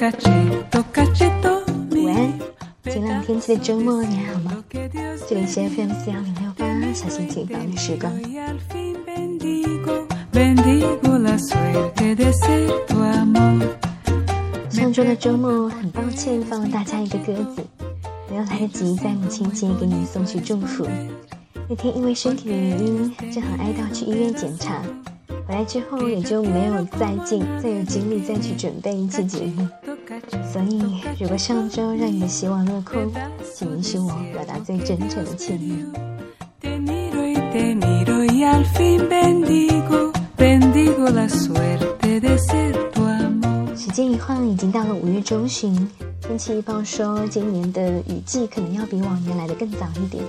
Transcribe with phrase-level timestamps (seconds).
[0.00, 0.12] 晚
[2.14, 2.38] 安，
[2.84, 4.64] 晴朗天气的周末你还好吗？
[5.28, 8.12] 这里是 FM 四幺零六八，小心情房的时光。
[14.70, 17.66] 上周的周末，很抱歉放了大家一个鸽子，
[18.30, 20.86] 没有来得及在母亲节给你们送去祝福。
[21.68, 25.07] 那天因为身体的原因，正好挨到去医院检查，回
[25.48, 29.66] 来之后也就没有再进，再有精力再去准备一期节目。
[30.52, 30.78] 所以，
[31.18, 33.10] 如果上周让你的希望落空，
[33.54, 35.84] 请允许我表达最真诚的歉意。
[43.74, 45.74] 时间一晃，已经到了五月中旬，
[46.20, 50.22] 天气预报说今年的雨季可能要比往年来的更早一点。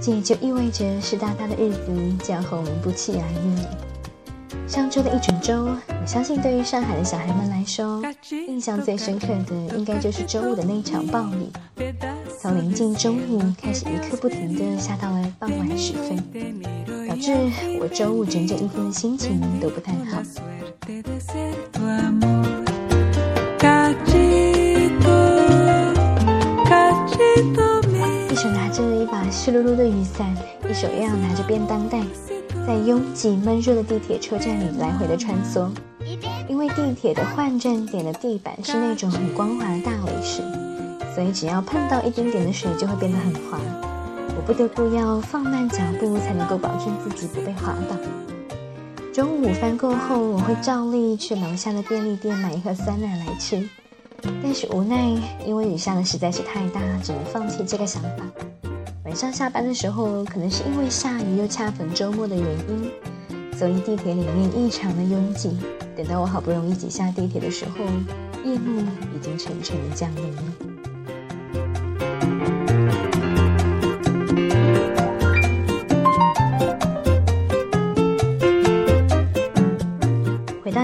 [0.00, 1.92] 这也就意味着湿哒哒的日子
[2.22, 3.97] 将和我们不期而遇。
[4.66, 8.02] 上周的一整周，我相信对于上海的小孩们来说，
[8.46, 11.48] 印象最深刻的应该就是周五的那一场暴雨，
[12.40, 16.16] 从临近中午开始一刻不停的下到了傍晚时分，
[17.08, 17.32] 导致
[17.80, 20.22] 我周五整整一天的心情都不太好。
[28.30, 30.32] 一手拿着一把湿漉漉的雨伞，
[30.68, 32.00] 一手又要拿着便当袋，
[32.68, 35.70] 在拥挤闷热的地铁车站里来回的穿梭。
[36.46, 40.42] 因为地铁的换站点的地板是那种很光滑的大理石，
[41.14, 43.58] 所以只要碰到一丁点的水就会变得很滑。
[44.36, 47.96] 我不得不要放慢脚步，才能够保证自己不被滑倒。
[49.14, 53.66] 中午午饭过后，我会照例去楼下的便利店买一盒酸奶来吃，
[54.42, 55.08] 但是无奈
[55.46, 58.10] 因为雨下的实在是太大，只能放弃这个想法。
[59.08, 62.90] 晚上下班的时候，可能是因为下雨又恰逢周末的原因，
[63.58, 65.56] 所以地铁里面异常的拥挤。
[65.96, 67.86] 等到我好不容易挤下地铁的时候，
[68.44, 68.82] 夜幕
[69.16, 70.42] 已经沉沉的降临了。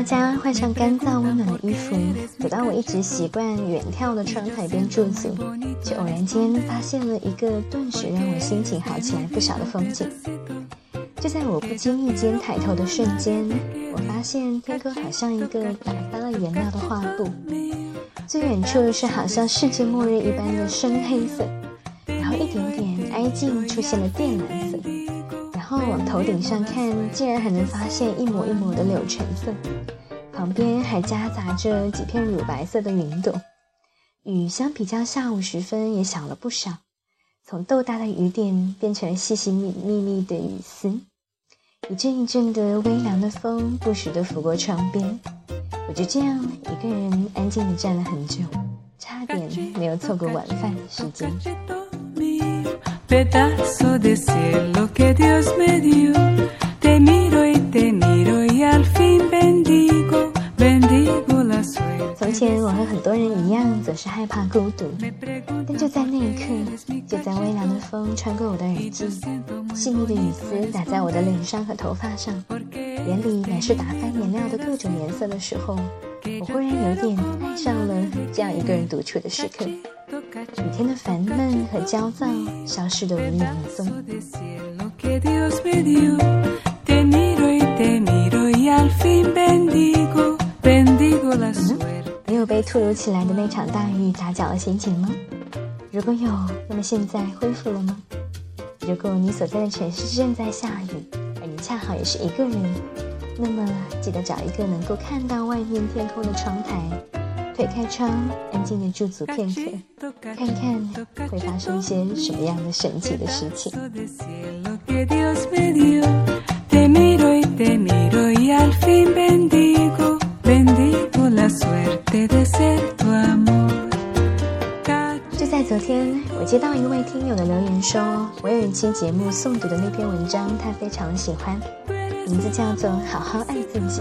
[0.05, 1.97] 家，换上干燥温暖的衣服，
[2.39, 5.35] 走到我一直习惯远眺的窗台边驻足。
[5.83, 10.09] 却偶然间发现了一个顿时让我心情好起来不少的风景。
[11.21, 13.49] 就在我不经意间抬头的瞬间，
[13.93, 17.29] 我发现天空好像一个打翻了颜料的画布，
[18.27, 21.47] 最远处是好像世界末日一般的深黑色，
[22.07, 24.64] 然后一点点挨近出现了靛蓝色，
[25.79, 29.53] 往头顶上看，竟然还能发现一抹一抹的柳橙色，
[30.33, 33.41] 旁边还夹杂着几片乳白色的云朵。
[34.23, 36.79] 雨相比较下午时分也小了不少，
[37.47, 41.01] 从豆大的雨点变成了细细密密密的雨丝。
[41.91, 45.21] 一阵一阵的微凉的风不时地拂过窗边，
[45.87, 48.41] 我就这样一个人安静地站了很久，
[48.99, 51.31] 差点没有错过晚饭时间。
[62.17, 64.87] 从前我和很多人一样，总是害怕孤独，
[65.49, 66.45] 但就在那一刻，
[67.07, 69.09] 就在微凉的风穿过我的耳际，
[69.77, 72.35] 细腻的雨丝打在我的脸上和头发上，
[72.73, 75.79] 眼里满是打翻颜料的各种颜色的时候，
[76.41, 77.95] 我忽然有点爱上了
[78.33, 79.67] 这样一个人独处的时刻。
[80.43, 82.27] 雨天的烦闷和焦躁
[82.67, 83.87] 消失得无影无踪。
[92.27, 95.09] 你有被突如其来的那场大雨打搅了心情吗？
[95.93, 96.29] 如果有，
[96.69, 97.97] 那么现在恢复了吗？
[98.81, 102.61] 如果你所在的城市正在下雨，而你恰好也是一个人，
[103.39, 103.65] 那么
[104.01, 106.83] 记得找一个能够看到外面天空的窗台，
[107.57, 108.11] 推开窗，
[108.53, 113.73] 安静的驻足片刻，看看会发生一些什么样的神奇的事情。
[125.37, 131.61] 就在昨天，我接到一位听友的留言，说我有一期节目诵读的那篇文章，他非常喜欢，
[132.27, 134.01] 名字叫做《好好爱自己》，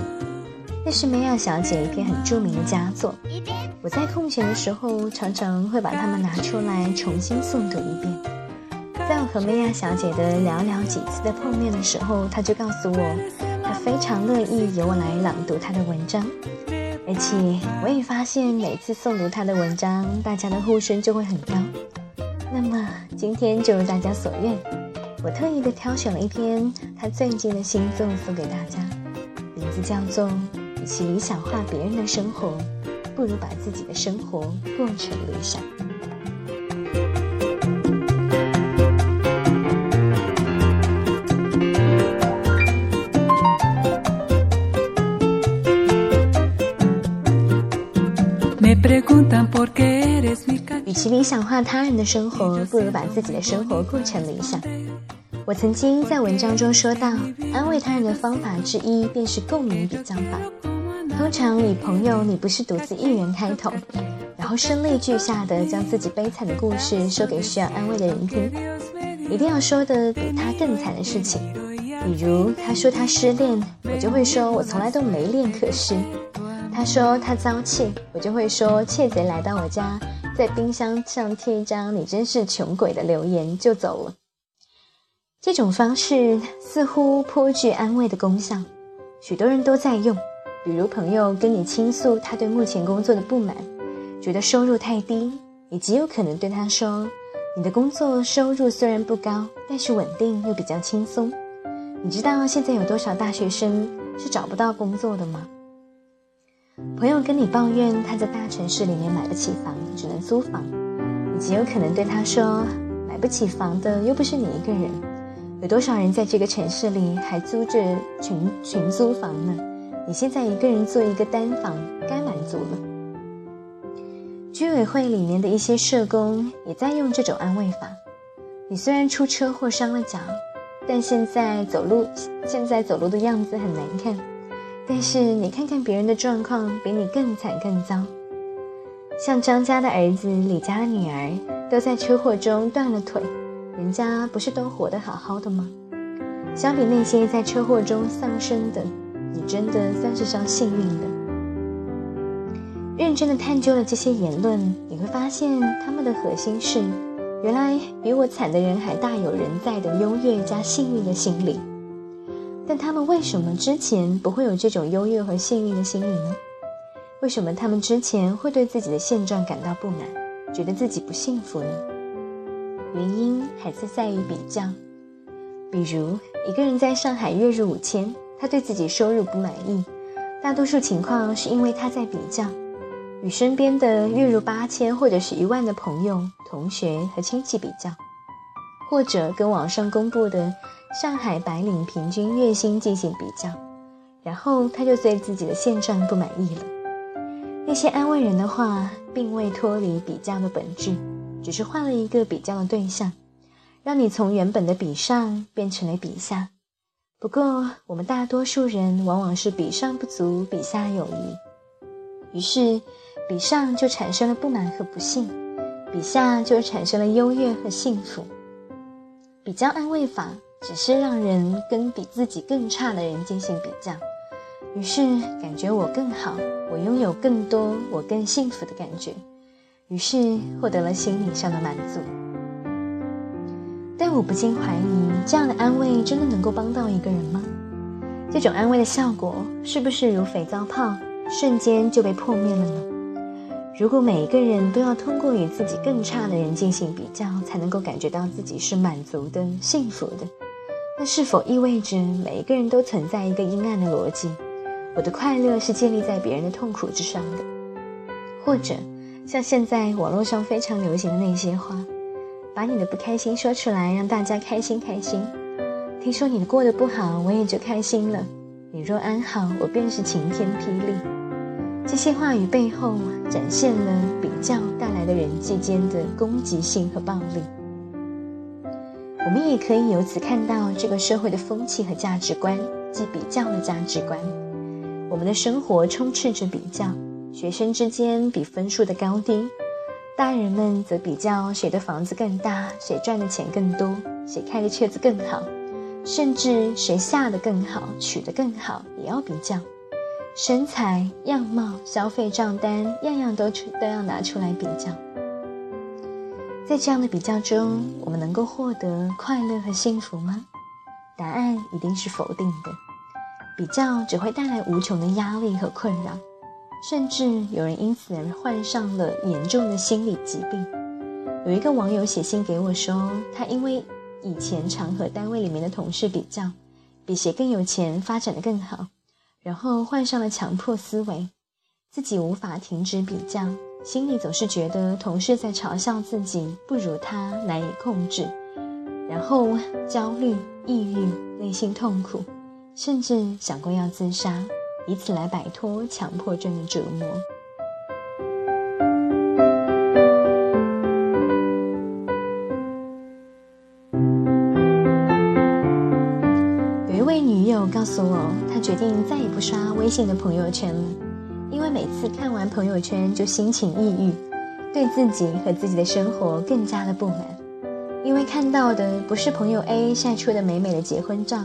[0.85, 3.13] 那是梅亚小姐一篇很著名的佳作。
[3.83, 8.18] 我在空闲的时候，常常会把它们拿出来重新诵读一遍。
[9.09, 13.15] 在我和梅亚小姐的寥寥几次的碰面的时候，她就告诉我。
[13.62, 16.25] 她非常乐意由我来朗读她的文章，
[17.06, 17.35] 而且
[17.83, 21.56] 我也发现每次诵读她的文章，大家的呼声就会很高。
[22.53, 22.88] 那么
[23.18, 24.57] 今天就如大家所愿，
[25.21, 28.79] 我特意的挑选了一篇她最近的新作送给大家，
[29.53, 30.29] 名字叫做
[30.81, 32.57] 《与其理想化别人的生活，
[33.15, 34.39] 不如把自己的生活
[34.77, 35.62] 过成理想。
[50.86, 54.62] 与其理想化他人的生活，不如把自己的生活过成理想。
[55.45, 57.07] 我曾经在文章中说到，
[57.54, 60.72] 安慰他人的方法之一便是共鸣比较法。
[61.18, 63.71] 通常以朋友你不是独自一人开头，
[64.38, 68.51] 然后声泪俱下的将自己悲惨的故事说给需要安慰的人听，
[69.30, 71.42] 一定要说的比他更惨的事情。
[72.06, 75.95] 比如他说他失恋，我就会说我从来都没恋可失。
[76.74, 80.00] 他说他遭窃，我就会说窃贼来到我家，
[80.36, 84.13] 在冰箱上贴一张“你真是穷鬼”的留言就走了。
[85.39, 88.57] 这种方式似乎颇具安慰的功效，
[89.21, 90.18] 许多人都在用。
[90.65, 93.54] 比如朋友跟你倾诉他对目前工作的不满，
[94.21, 95.30] 觉得收入太低，
[95.68, 97.06] 你极有可能对他说
[97.57, 101.30] ：“你的工作收入虽然不高，但是稳定又比较轻松。
[102.01, 103.86] 你知道现在有多少大学生
[104.18, 105.45] 是找不到工作的吗？”
[106.98, 110.63] 朋友跟你抱怨他在大城市里面买不起房，只能租房，
[111.36, 112.65] 你极有可能对他说
[113.06, 114.89] ：“买不起房的又不是你一个人，
[115.62, 117.74] 有多少人在这个城市里还租着
[118.21, 119.72] 群群租房呢？
[120.05, 121.75] 你现在一个人做一个单房，
[122.07, 122.77] 该满足了。”
[124.53, 127.89] 居委会里面的一些社工也在用这种安慰法：
[128.69, 130.19] 你虽然出车祸伤了脚，
[130.88, 132.05] 但现在走路
[132.45, 134.15] 现在走路的样子很难看。
[134.88, 137.95] 但是你看看别人的状况，比你更惨更糟。
[139.17, 141.31] 像张家的儿子、李家的女儿，
[141.71, 143.21] 都在车祸中断了腿，
[143.77, 145.67] 人家不是都活得好好的吗？
[146.53, 148.83] 相比那些在车祸中丧生的，
[149.33, 151.06] 你真的算是上幸运的。
[152.95, 156.83] 认真的探究了这些言论，你会发现他们的核心是：
[157.44, 161.59] 原来比我惨的人还大有人在的优越加幸运的心理。
[162.65, 166.36] 但他们为什么之前不会有这种优越和幸运的心理呢？
[167.21, 170.00] 为什么他们之前会对自己的现状感到不满，
[170.53, 171.68] 觉得自己不幸福呢？
[172.95, 174.62] 原因还是在于比较。
[175.71, 179.83] 比如一个人在上海月入五千，他对自己收入不满意，
[180.41, 182.45] 大多数情况是因为他在比较，
[183.21, 187.89] 与身边的月入八千或者是一万的朋友、同学和亲戚比较，
[188.89, 190.53] 或者跟网上公布的。
[191.01, 193.50] 上海白领平均月薪进行比较，
[194.21, 196.62] 然后他就对自己的现状不满意了。
[197.65, 200.95] 那些安慰人的话，并未脱离比较的本质，
[201.41, 203.12] 只是换了一个比较的对象，
[203.81, 206.50] 让你从原本的比上变成了比下。
[207.23, 212.81] 不过，我们大多数人往往是比上不足，比下有余，于是
[213.29, 215.29] 比上就产生了不满和不幸，
[215.89, 218.25] 比下就产生了优越和幸福。
[219.41, 220.31] 比较安慰法。
[220.61, 223.91] 只是让人跟比自己更差的人进行比较，
[224.75, 225.01] 于是
[225.41, 226.35] 感觉我更好，
[226.71, 229.13] 我拥有更多，我更幸福的感觉，
[229.89, 231.99] 于是获得了心理上的满足。
[233.97, 237.41] 但我不禁怀疑，这样的安慰真的能够帮到一个人吗？
[238.31, 240.93] 这种安慰的效果是不是如肥皂泡，
[241.29, 242.83] 瞬间就被破灭了呢？
[243.79, 250.27] 如果每一个人都要通过与自己更差的人进行比较，才能够感觉到自己是满足的、幸福的？
[250.97, 254.29] 那是否意味着每一个人都存在一个阴暗的逻辑？
[254.95, 257.38] 我的快乐是建立在别人的痛苦之上的，
[258.45, 258.75] 或者
[259.25, 261.75] 像现在网络上非常流行的那些话，
[262.55, 265.19] 把你的不开心说出来，让大家开心开心。
[266.01, 268.24] 听说你过得不好，我也就开心了。
[268.72, 270.93] 你若安好，我便是晴天霹雳。
[271.88, 272.95] 这些话语背后
[273.29, 277.41] 展现了比较带来的人际间的攻击性和暴力。
[279.25, 282.57] 我们也可以由此看到这个社会的风气和价值观，
[282.91, 284.19] 即比较的价值观。
[285.10, 286.86] 我们的生活充斥着比较，
[287.31, 289.48] 学生之间比分数的高低，
[290.24, 293.94] 大人们则比较谁的房子更大，谁赚的钱更多，
[294.25, 295.44] 谁开的车子更好，
[296.06, 299.60] 甚至谁下的更好，娶的更好，也要比较。
[300.34, 304.94] 身材、样貌、消费账单，样样都出都要拿出来比较。
[306.65, 310.46] 在这样的比较中，我们能够获得快乐和幸福吗？
[311.18, 312.72] 答案一定是否定的。
[313.58, 316.18] 比较只会带来无穷的压力和困扰，
[316.89, 320.67] 甚至有人因此而患上了严重的心理疾病。
[321.45, 323.81] 有一个网友写信给我说，他因为
[324.21, 326.51] 以前常和单位里面的同事比较，
[327.05, 328.87] 比谁更有钱、发展的更好，
[329.41, 331.29] 然后患上了强迫思维，
[331.89, 333.47] 自己无法停止比较，
[333.85, 338.27] 心里总是觉得同事在嘲笑自己不如他，难以控制，
[339.07, 339.47] 然后
[339.87, 340.35] 焦虑、
[340.65, 341.07] 抑郁、
[341.39, 342.21] 内心痛苦，
[342.75, 344.43] 甚至想过要自杀，
[344.87, 347.07] 以此来摆脱强迫症的折磨。
[356.89, 360.81] 有一位女友告诉我，她决定再也不刷微信的朋友圈了。
[361.49, 364.11] 因为每次看完朋友圈就心情抑郁，
[364.73, 367.17] 对自己和自己的生活更加的不满。
[368.03, 371.37] 因为看到的不是朋友 A 晒出的美美的结婚照，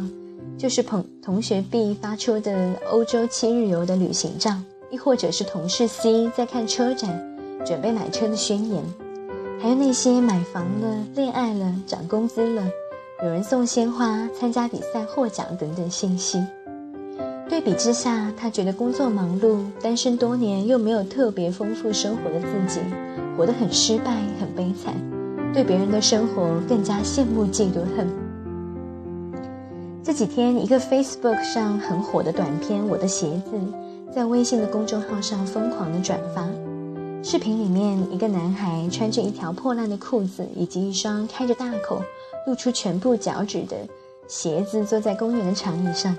[0.58, 4.52] 就是朋同学 B 发出的欧洲七日游的旅行照，
[4.90, 7.16] 亦或者是同事 C 在看车展
[7.64, 8.82] 准备买车的宣言，
[9.60, 12.68] 还有那些买房了、恋爱了、涨工资了、
[13.22, 16.44] 有人送鲜花、参加比赛获奖等等信息。
[17.48, 22.80] 对比之下，他觉得工作忙碌、单身多年又没有特别丰富生活的自己，
[23.36, 24.92] 活得很失败、很悲惨，
[25.54, 28.27] 对别人的生活更加羡慕、嫉妒、恨。
[30.08, 33.56] 这几天，一个 Facebook 上很火的短片《我的鞋子》
[34.10, 36.48] 在微信的公众号上疯狂的转发。
[37.22, 42.00] 视频里面，一个男孩穿着一条破烂的裤子以及一双开着大口、
[42.46, 43.76] 露出全部脚趾的
[44.26, 46.16] 鞋子，坐在公园的长椅上。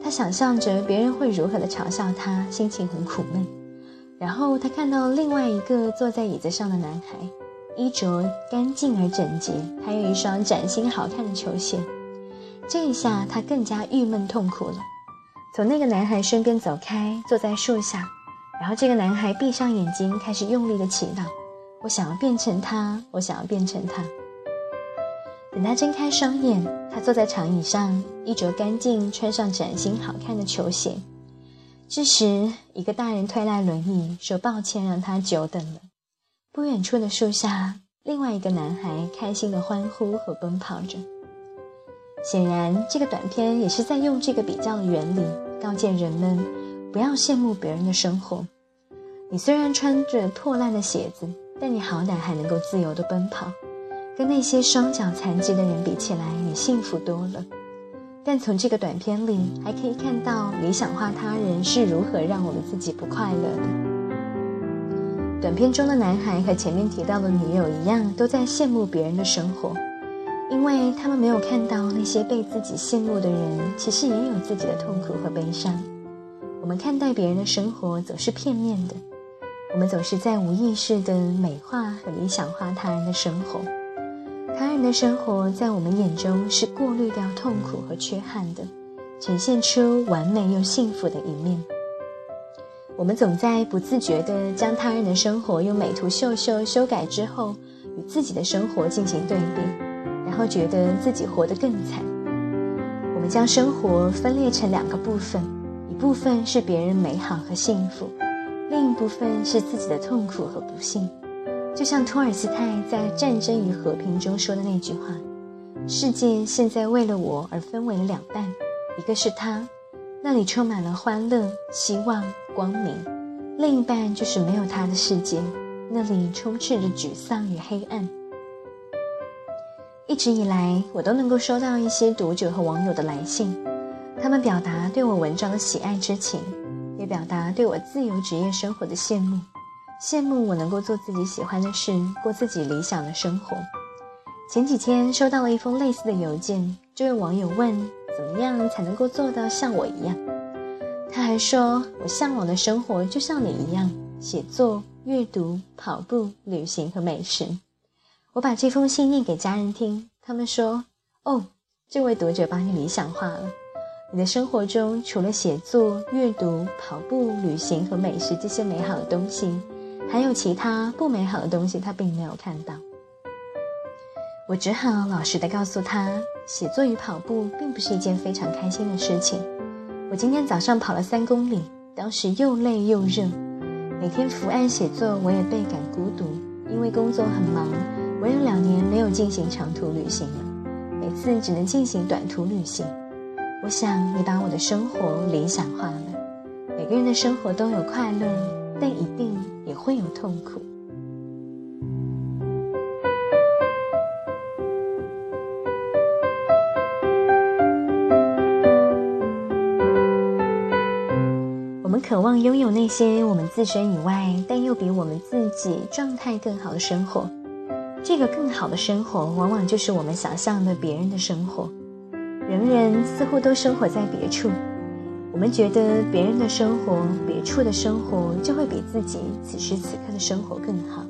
[0.00, 3.44] 他想象着别人会如何的嘲笑他，心情很苦闷。
[4.16, 7.16] 然后他看到另外一个坐在椅子上的男孩，
[7.76, 9.52] 衣着干净而整洁，
[9.84, 11.80] 还有一双崭新好看的球鞋。
[12.68, 14.78] 这一下他更加郁闷痛苦了。
[15.54, 18.08] 从那个男孩身边走开，坐在树下。
[18.60, 21.24] 然后这个男孩闭上眼睛，开始用力的祈祷
[21.82, 24.02] ：“我想要变成他，我想要变成他。”
[25.52, 30.96] 等他睁开双眼，他坐在长椅上，衣着干净，穿上崭新好看的球鞋。
[31.88, 35.80] 这时，一个大人推来轮椅，说：“抱歉，让他久等了。”
[36.52, 40.98] 不远处的树下，另外一个男孩开心的欢呼和奔跑着。
[42.24, 45.20] 显然，这个短片也是在用这个比较的原理，
[45.62, 46.38] 告诫人们
[46.90, 48.46] 不要羡慕别人的生活。
[49.30, 51.28] 你虽然穿着破烂的鞋子，
[51.60, 53.52] 但你好歹还能够自由的奔跑。
[54.16, 57.44] 跟那些双脚残疾的人比起来，你幸福多了。
[58.24, 63.68] 但从这个短片里，还可以看到理想化他人是如何让我们自己不快乐的。
[65.42, 69.74] 短片中的男孩和前面提到的女友一样，都在羡慕别人的生活，
[70.50, 75.78] 因为他们没有看到那些被自己羡慕的人，其实也有自己的痛苦和悲伤。
[76.60, 78.94] 我们看待别人的生活总是片面的，
[79.72, 83.60] 我们总是在无意识的美化和理想化他人的生活。
[84.56, 88.62] 他人的生活在我们眼中是过滤掉痛苦和缺憾的，
[89.20, 91.62] 呈现出完美又幸福的一面。
[92.96, 97.56] 我们总在不自觉地将他人的生活用美图秀秀修改之后，
[97.98, 99.60] 与自己的生活进行对比，
[100.34, 102.02] 后觉得自己活得更惨。
[103.14, 105.42] 我们将生活分裂成两个部分，
[105.88, 108.10] 一部分是别人美好和幸福，
[108.68, 111.08] 另一部分是自己的痛苦和不幸。
[111.74, 115.00] 就像托尔斯泰在《战争与和平》中说的那句话
[115.88, 118.44] ：“世界现在为了我而分为了两半，
[118.98, 119.66] 一个是他，
[120.22, 122.22] 那里充满了欢乐、希望、
[122.54, 122.94] 光明；
[123.58, 125.40] 另一半就是没有他的世界，
[125.90, 128.08] 那里充斥着沮丧与黑暗。”
[130.06, 133.56] 一直以来，我都能够收到一些读者和网友的来信，
[134.22, 136.38] 他们表达对我文章的喜爱之情，
[136.98, 139.40] 也表达对我自由职业生活的羡慕。
[140.02, 141.90] 羡慕我能够做自己喜欢的事，
[142.22, 143.56] 过自己理想的生活。
[144.52, 147.74] 前几天收到了一封类似的邮件，这位网友问：
[148.14, 150.14] 怎么样才能够做到像我一样？
[151.10, 157.46] 他还说：我向往的生活就像你一样，写作、阅读、跑步、旅行和美食。
[158.34, 160.84] 我把这封信念给家人听，他们说：
[161.22, 161.44] 哦，
[161.88, 163.48] 这位读者把你理想化了。
[164.12, 169.56] 你的生活中除了写作、阅读、跑步、旅行和美食这些美好的东西。
[170.10, 172.74] 还有其他不美好的东西，他并没有看到。
[174.48, 176.10] 我只好老实的告诉他，
[176.44, 179.40] 写作与跑步并不是一件非常开心的事情。
[180.10, 181.62] 我今天早上跑了三公里，
[181.94, 183.22] 当时又累又热。
[184.00, 186.24] 每天伏案写作，我也倍感孤独，
[186.68, 187.68] 因为工作很忙。
[188.24, 190.38] 我有两年没有进行长途旅行了，
[190.98, 192.86] 每次只能进行短途旅行。
[193.62, 196.02] 我想你把我的生活理想化了。
[196.74, 198.26] 每个人的生活都有快乐，
[198.80, 199.36] 但一定。
[199.66, 200.62] 也会有痛苦。
[211.82, 217.28] 我们渴望拥有那些我们自身以外，但又比我们自己状态更好的生活。
[218.04, 221.70] 这个更好的生活，往往就是我们想象的别人的生活。
[222.46, 224.50] 人人似乎都生活在别处，
[225.32, 231.02] 我们觉得别人的生活、别处的生活就会比自己此时此刻的生活更好。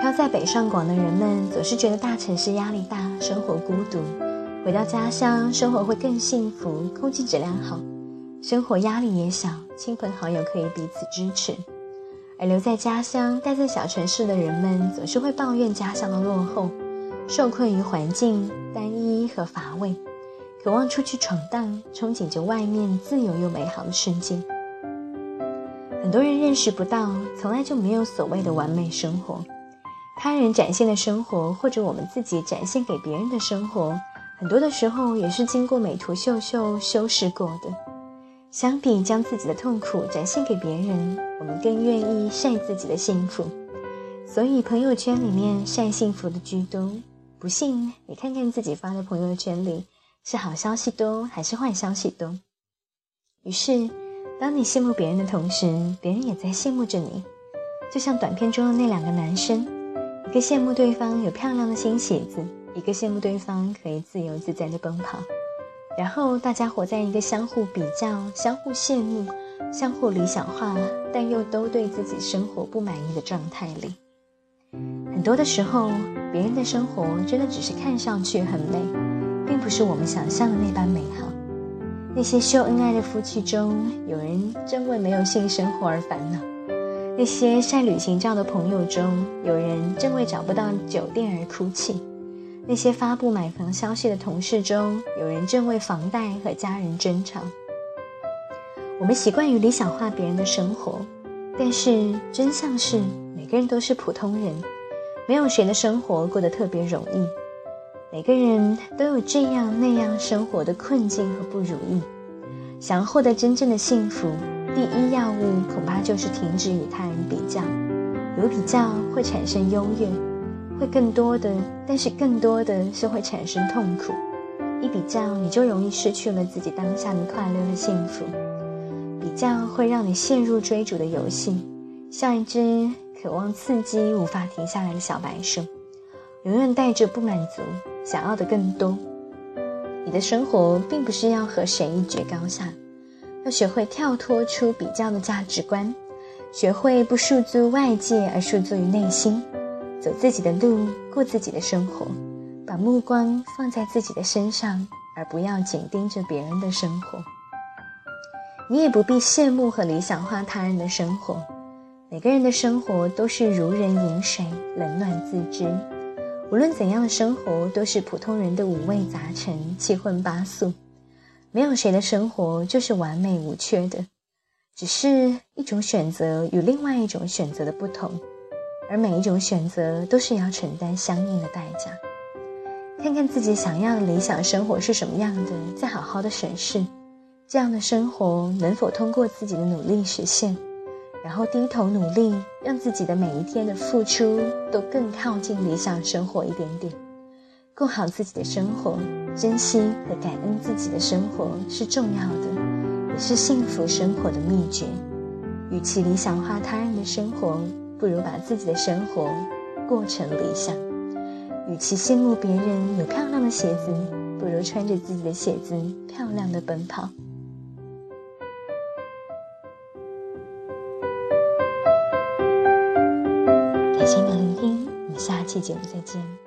[0.00, 3.98] 飘在北上广的人们总是觉得大城市压力大，生活孤独；
[4.64, 7.78] 回到家乡，生活会更幸福，空气质量好，
[8.42, 9.50] 生活压力也小。
[9.76, 11.52] 亲朋好友可以彼此支持，
[12.38, 16.70] 而留在家乡、待在小城市的人们，总是会抱怨家乡的落后，
[17.26, 19.94] 受困于环境单一和乏味，
[20.62, 24.38] 渴望出去闯荡，憧憬着外面自由又美好的世界。
[26.02, 29.42] 很多人认识不到，从来就没有所谓的完美生活，
[30.18, 33.98] 他人展现的生活，或者我们自己展现给别人的生活，
[34.38, 37.95] 很多的时候也是经过美图秀秀修饰过的。
[38.56, 43.44] 相比将自己的痛苦展现给别人，我们更愿意晒自己的幸福。
[44.26, 46.90] 所以朋友圈里面晒幸福的居多。
[47.38, 49.84] 不信你看看自己发的朋友圈里，
[50.24, 52.34] 是好消息多还是坏消息多？
[53.42, 53.90] 于是，
[54.40, 55.66] 当你羡慕别人的同时，
[56.00, 57.22] 别人也在羡慕着你。
[57.92, 59.66] 就像短片中的那两个男生，
[60.30, 62.42] 一个羡慕对方有漂亮的新鞋子，
[62.74, 65.18] 一个羡慕对方可以自由自在的奔跑。
[65.96, 69.24] 然后大家活在一个相互比较、相互羡慕、
[69.72, 70.76] 相互理想化，
[71.12, 73.94] 但又都对自己生活不满意的状态里。
[75.06, 75.90] 很多的时候，
[76.32, 78.78] 别人的生活真的只是看上去很美，
[79.46, 81.26] 并不是我们想象的那般美好。
[82.14, 86.38] 那些秀恩爱的夫妻中，有人正为没有性生活而烦恼；
[87.16, 92.00] 那些晒旅行照的朋友中，有人正为找不到酒店而哭泣。
[92.68, 97.40] 那些发布买房消息的同事中，有人正为房贷和家人争吵。
[98.98, 100.98] 我们习惯于理想化别人的生活，
[101.56, 103.00] 但是真相是，
[103.36, 104.52] 每个人都是普通人，
[105.28, 107.24] 没有谁的生活过得特别容易。
[108.10, 112.02] 每个人都有这样那样生活的困境和不如意。
[112.80, 114.32] 想要获得真正的幸福，
[114.74, 117.62] 第一要务恐怕就是停止与他人比较，
[118.42, 120.08] 有比较会产生优越。
[120.78, 121.50] 会更多的，
[121.86, 124.12] 但是更多的是会产生痛苦。
[124.80, 128.24] 一比较，你就容易失去了自己当下的快乐和幸福。
[129.20, 131.66] 比较会让你陷入追逐的游戏，
[132.10, 132.88] 像一只
[133.20, 135.62] 渴望刺激、无法停下来的小白鼠，
[136.44, 137.62] 永远带着不满足，
[138.04, 138.96] 想要的更多。
[140.04, 142.68] 你的生活并不是要和谁一决高下，
[143.44, 145.92] 要学会跳脱出比较的价值观，
[146.52, 149.42] 学会不束缚外界而束缚于内心。
[150.06, 152.06] 走自己的路，过自己的生活，
[152.64, 157.18] 把目光放在自己的身上，而不要紧盯着别人的生活。
[158.70, 161.44] 你也不必羡慕和理想化他人的生活。
[162.08, 165.68] 每个人的生活都是如人饮水，冷暖自知。
[166.52, 170.72] 无论怎样的生活，都是普通人的五味杂陈，七荤八素。
[171.50, 174.06] 没有谁的生活就是完美无缺的，
[174.76, 178.20] 只是一种选择与另外一种选择的不同。
[178.90, 181.90] 而每一种选择都是要承担相应的代价。
[183.02, 186.84] 看看自己想要的理想生活是什么样的，再好好的审视，
[187.46, 190.56] 这样的生活能否通过自己的努力实现，
[191.22, 194.40] 然后低头努力，让自己的每一天的付出
[194.72, 196.92] 都更靠近理想生活一点点，
[197.76, 198.98] 过好自己的生活，
[199.36, 204.86] 珍惜和感恩自己的生活是重要的，也是幸福生活的秘诀。
[205.70, 207.60] 与其理想化他人的生活。
[207.98, 209.30] 不如把自己的生活
[209.88, 210.74] 过成理想。
[211.68, 213.92] 与其羡慕别人有漂亮的鞋子，
[214.38, 215.74] 不如穿着自己的鞋子
[216.06, 217.08] 漂亮的奔跑。
[223.98, 226.45] 感谢您的聆听，我们下期节目再见。